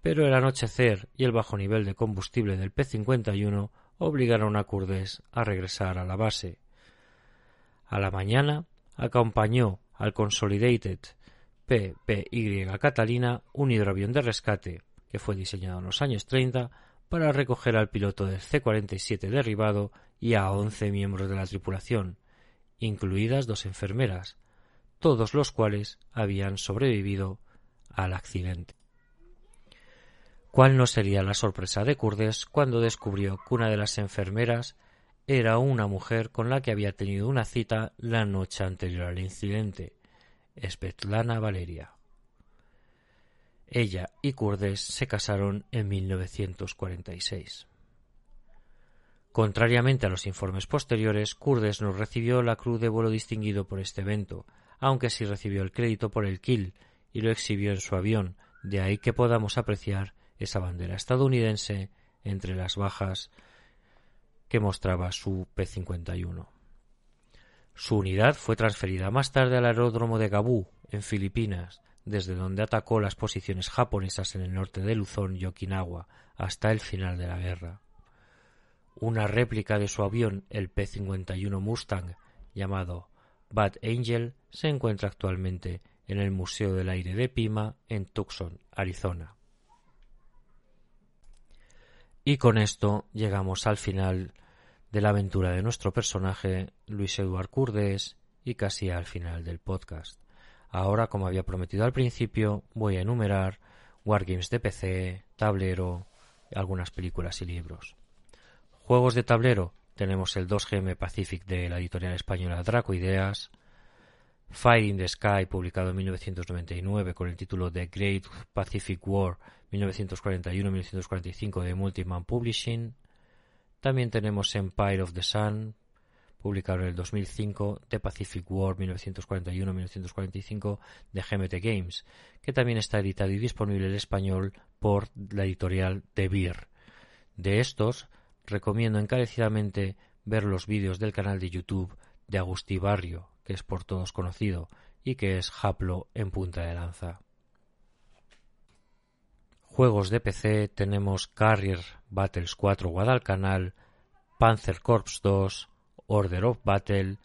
pero 0.00 0.26
el 0.26 0.34
anochecer 0.34 1.08
y 1.16 1.24
el 1.24 1.32
bajo 1.32 1.56
nivel 1.56 1.84
de 1.84 1.94
combustible 1.94 2.56
del 2.56 2.70
P-51 2.70 3.70
obligaron 3.98 4.56
a 4.56 4.64
Curdés 4.64 5.22
a 5.32 5.44
regresar 5.44 5.98
a 5.98 6.04
la 6.04 6.16
base. 6.16 6.58
A 7.86 7.98
la 7.98 8.10
mañana 8.10 8.64
acompañó 8.96 9.80
al 9.94 10.12
Consolidated 10.12 10.98
PPY 11.66 12.66
Catalina, 12.78 13.42
un 13.52 13.70
hidroavión 13.70 14.12
de 14.12 14.22
rescate 14.22 14.82
que 15.10 15.18
fue 15.18 15.36
diseñado 15.36 15.78
en 15.78 15.86
los 15.86 16.02
años 16.02 16.26
30 16.26 16.70
para 17.08 17.32
recoger 17.32 17.76
al 17.76 17.88
piloto 17.88 18.26
del 18.26 18.40
C-47 18.40 19.28
derribado 19.28 19.92
y 20.20 20.34
a 20.34 20.50
once 20.50 20.90
miembros 20.90 21.28
de 21.28 21.36
la 21.36 21.46
tripulación, 21.46 22.18
incluidas 22.78 23.46
dos 23.46 23.66
enfermeras, 23.66 24.36
todos 24.98 25.34
los 25.34 25.52
cuales 25.52 25.98
habían 26.12 26.58
sobrevivido 26.58 27.38
al 27.90 28.12
accidente. 28.12 28.74
¿Cuál 30.54 30.76
no 30.76 30.86
sería 30.86 31.24
la 31.24 31.34
sorpresa 31.34 31.82
de 31.82 31.96
Kurdes 31.96 32.46
cuando 32.46 32.78
descubrió 32.78 33.38
que 33.38 33.54
una 33.54 33.68
de 33.68 33.76
las 33.76 33.98
enfermeras 33.98 34.76
era 35.26 35.58
una 35.58 35.88
mujer 35.88 36.30
con 36.30 36.48
la 36.48 36.62
que 36.62 36.70
había 36.70 36.92
tenido 36.92 37.26
una 37.26 37.44
cita 37.44 37.92
la 37.96 38.24
noche 38.24 38.62
anterior 38.62 39.08
al 39.08 39.18
incidente, 39.18 39.94
Svetlana 40.56 41.40
Valeria? 41.40 41.94
Ella 43.66 44.10
y 44.22 44.34
Kurdes 44.34 44.80
se 44.80 45.08
casaron 45.08 45.64
en 45.72 45.88
1946. 45.88 47.66
Contrariamente 49.32 50.06
a 50.06 50.08
los 50.08 50.24
informes 50.24 50.68
posteriores, 50.68 51.34
Kurdes 51.34 51.82
no 51.82 51.90
recibió 51.90 52.42
la 52.42 52.54
cruz 52.54 52.80
de 52.80 52.88
vuelo 52.88 53.10
distinguido 53.10 53.64
por 53.64 53.80
este 53.80 54.02
evento, 54.02 54.46
aunque 54.78 55.10
sí 55.10 55.24
recibió 55.24 55.64
el 55.64 55.72
crédito 55.72 56.10
por 56.10 56.24
el 56.24 56.40
kill 56.40 56.74
y 57.12 57.22
lo 57.22 57.32
exhibió 57.32 57.72
en 57.72 57.80
su 57.80 57.96
avión, 57.96 58.36
de 58.62 58.80
ahí 58.80 58.98
que 58.98 59.12
podamos 59.12 59.58
apreciar 59.58 60.14
esa 60.38 60.58
bandera 60.58 60.96
estadounidense 60.96 61.90
entre 62.22 62.54
las 62.54 62.76
bajas 62.76 63.30
que 64.48 64.60
mostraba 64.60 65.12
su 65.12 65.46
P-51. 65.54 66.46
Su 67.74 67.96
unidad 67.98 68.34
fue 68.34 68.56
transferida 68.56 69.10
más 69.10 69.32
tarde 69.32 69.56
al 69.56 69.66
aeródromo 69.66 70.18
de 70.18 70.28
Gabú, 70.28 70.68
en 70.90 71.02
Filipinas, 71.02 71.82
desde 72.04 72.34
donde 72.34 72.62
atacó 72.62 73.00
las 73.00 73.16
posiciones 73.16 73.70
japonesas 73.70 74.34
en 74.34 74.42
el 74.42 74.54
norte 74.54 74.80
de 74.80 74.94
Luzón 74.94 75.36
y 75.36 75.46
Okinawa 75.46 76.06
hasta 76.36 76.70
el 76.70 76.80
final 76.80 77.18
de 77.18 77.26
la 77.26 77.38
guerra. 77.38 77.80
Una 78.96 79.26
réplica 79.26 79.78
de 79.78 79.88
su 79.88 80.02
avión, 80.02 80.44
el 80.50 80.68
P-51 80.68 81.60
Mustang, 81.60 82.14
llamado 82.54 83.08
Bad 83.50 83.74
Angel, 83.82 84.34
se 84.50 84.68
encuentra 84.68 85.08
actualmente 85.08 85.80
en 86.06 86.18
el 86.18 86.30
Museo 86.30 86.74
del 86.74 86.90
Aire 86.90 87.14
de 87.14 87.28
Pima, 87.28 87.76
en 87.88 88.06
Tucson, 88.06 88.60
Arizona. 88.70 89.34
Y 92.24 92.38
con 92.38 92.56
esto 92.56 93.04
llegamos 93.12 93.66
al 93.66 93.76
final 93.76 94.32
de 94.90 95.02
la 95.02 95.10
aventura 95.10 95.50
de 95.50 95.62
nuestro 95.62 95.92
personaje, 95.92 96.72
Luis 96.86 97.18
Eduard 97.18 97.50
Curdes, 97.50 98.16
y 98.44 98.54
casi 98.54 98.88
al 98.88 99.04
final 99.04 99.44
del 99.44 99.58
podcast. 99.58 100.18
Ahora, 100.70 101.08
como 101.08 101.26
había 101.26 101.42
prometido 101.42 101.84
al 101.84 101.92
principio, 101.92 102.64
voy 102.72 102.96
a 102.96 103.02
enumerar 103.02 103.58
Wargames 104.06 104.48
de 104.48 104.58
PC, 104.58 105.24
tablero, 105.36 106.06
algunas 106.54 106.90
películas 106.90 107.42
y 107.42 107.44
libros. 107.44 107.94
Juegos 108.70 109.14
de 109.14 109.22
tablero, 109.22 109.74
tenemos 109.94 110.36
el 110.36 110.48
2GM 110.48 110.96
Pacific 110.96 111.44
de 111.44 111.68
la 111.68 111.78
editorial 111.78 112.14
española 112.14 112.62
Draco 112.62 112.94
Ideas, 112.94 113.50
Fire 114.50 114.84
in 114.84 114.96
the 114.96 115.08
Sky, 115.08 115.46
publicado 115.48 115.90
en 115.90 115.96
1999 115.96 117.14
con 117.14 117.28
el 117.28 117.36
título 117.36 117.70
The 117.70 117.86
Great 117.86 118.24
Pacific 118.52 119.00
War 119.06 119.38
1941-1945 119.72 121.62
de 121.62 121.74
Multiman 121.74 122.24
Publishing. 122.24 122.94
También 123.80 124.10
tenemos 124.10 124.54
Empire 124.54 125.02
of 125.02 125.12
the 125.12 125.22
Sun, 125.22 125.74
publicado 126.40 126.80
en 126.80 126.88
el 126.88 126.94
2005, 126.94 127.82
The 127.88 128.00
Pacific 128.00 128.50
War 128.50 128.76
1941-1945 128.76 130.78
de 131.12 131.22
GMT 131.22 131.54
Games, 131.62 132.04
que 132.40 132.52
también 132.52 132.78
está 132.78 133.00
editado 133.00 133.30
y 133.30 133.38
disponible 133.38 133.86
en 133.86 133.94
español 133.94 134.52
por 134.78 135.08
la 135.30 135.44
editorial 135.44 136.04
De 136.14 136.28
Beer. 136.28 136.68
De 137.36 137.60
estos, 137.60 138.08
recomiendo 138.46 138.98
encarecidamente 138.98 139.96
ver 140.24 140.44
los 140.44 140.66
vídeos 140.66 140.98
del 140.98 141.12
canal 141.12 141.40
de 141.40 141.50
YouTube 141.50 141.96
de 142.28 142.38
Agustí 142.38 142.78
Barrio, 142.78 143.28
que 143.44 143.52
es 143.52 143.62
por 143.62 143.84
todos 143.84 144.12
conocido 144.12 144.68
y 145.02 145.16
que 145.16 145.38
es 145.38 145.52
Haplo 145.62 146.08
en 146.14 146.30
punta 146.30 146.62
de 146.62 146.74
lanza. 146.74 147.20
Juegos 149.62 150.08
de 150.10 150.20
PC 150.20 150.68
tenemos 150.68 151.26
Carrier 151.26 151.80
Battles 152.08 152.54
4 152.54 152.88
Guadalcanal, 152.88 153.74
Panzer 154.38 154.80
Corps 154.80 155.20
2, 155.22 155.68
Order 156.06 156.44
of 156.44 156.58
Battle, 156.64 157.18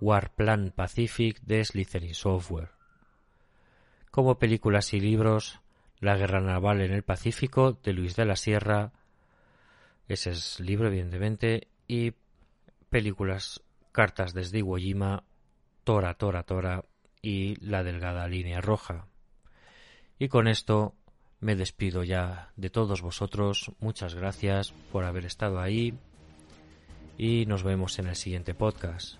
Warplan 0.00 0.72
Pacific 0.74 1.40
de 1.42 1.64
Slytherin 1.64 2.14
Software. 2.14 2.70
Como 4.10 4.38
películas 4.38 4.92
y 4.94 5.00
libros, 5.00 5.60
La 6.00 6.16
Guerra 6.16 6.40
Naval 6.40 6.80
en 6.80 6.92
el 6.92 7.04
Pacífico 7.04 7.72
de 7.72 7.92
Luis 7.92 8.16
de 8.16 8.24
la 8.24 8.36
Sierra, 8.36 8.92
ese 10.08 10.30
es 10.30 10.60
libro 10.60 10.88
evidentemente, 10.88 11.68
y 11.86 12.14
películas 12.90 13.62
Cartas 13.92 14.34
desde 14.34 14.58
Iwo 14.58 14.76
Jima, 14.76 15.22
Tora, 15.84 16.14
Tora, 16.14 16.42
Tora 16.42 16.84
y 17.20 17.56
La 17.64 17.82
Delgada 17.82 18.28
Línea 18.28 18.60
Roja. 18.60 19.06
Y 20.18 20.28
con 20.28 20.48
esto 20.48 20.94
me 21.40 21.56
despido 21.56 22.04
ya 22.04 22.52
de 22.56 22.70
todos 22.70 23.02
vosotros. 23.02 23.72
Muchas 23.80 24.14
gracias 24.14 24.72
por 24.92 25.04
haber 25.04 25.24
estado 25.24 25.60
ahí 25.60 25.94
y 27.18 27.46
nos 27.46 27.62
vemos 27.62 27.98
en 27.98 28.06
el 28.06 28.16
siguiente 28.16 28.54
podcast. 28.54 29.16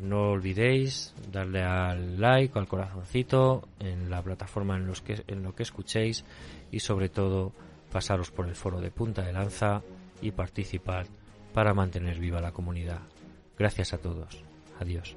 No 0.00 0.30
olvidéis 0.30 1.14
darle 1.30 1.62
al 1.62 2.20
like 2.20 2.58
al 2.58 2.66
corazoncito 2.66 3.68
en 3.78 4.10
la 4.10 4.20
plataforma 4.20 4.76
en, 4.76 4.86
los 4.86 5.00
que, 5.00 5.22
que 5.22 5.62
escuchéis 5.62 6.24
y 6.72 6.80
sobre 6.80 7.08
todo 7.08 7.52
pasaros 7.92 8.30
por 8.30 8.48
el 8.48 8.56
foro 8.56 8.80
de 8.80 8.90
punta 8.90 9.22
de 9.22 9.32
lanza 9.32 9.82
y 10.20 10.32
participar 10.32 11.06
para 11.54 11.72
mantener 11.72 12.18
viva 12.18 12.40
la 12.40 12.52
comunidad. 12.52 13.00
Gracias 13.56 13.94
a 13.94 13.98
todos. 13.98 14.42
Adiós. 14.80 15.16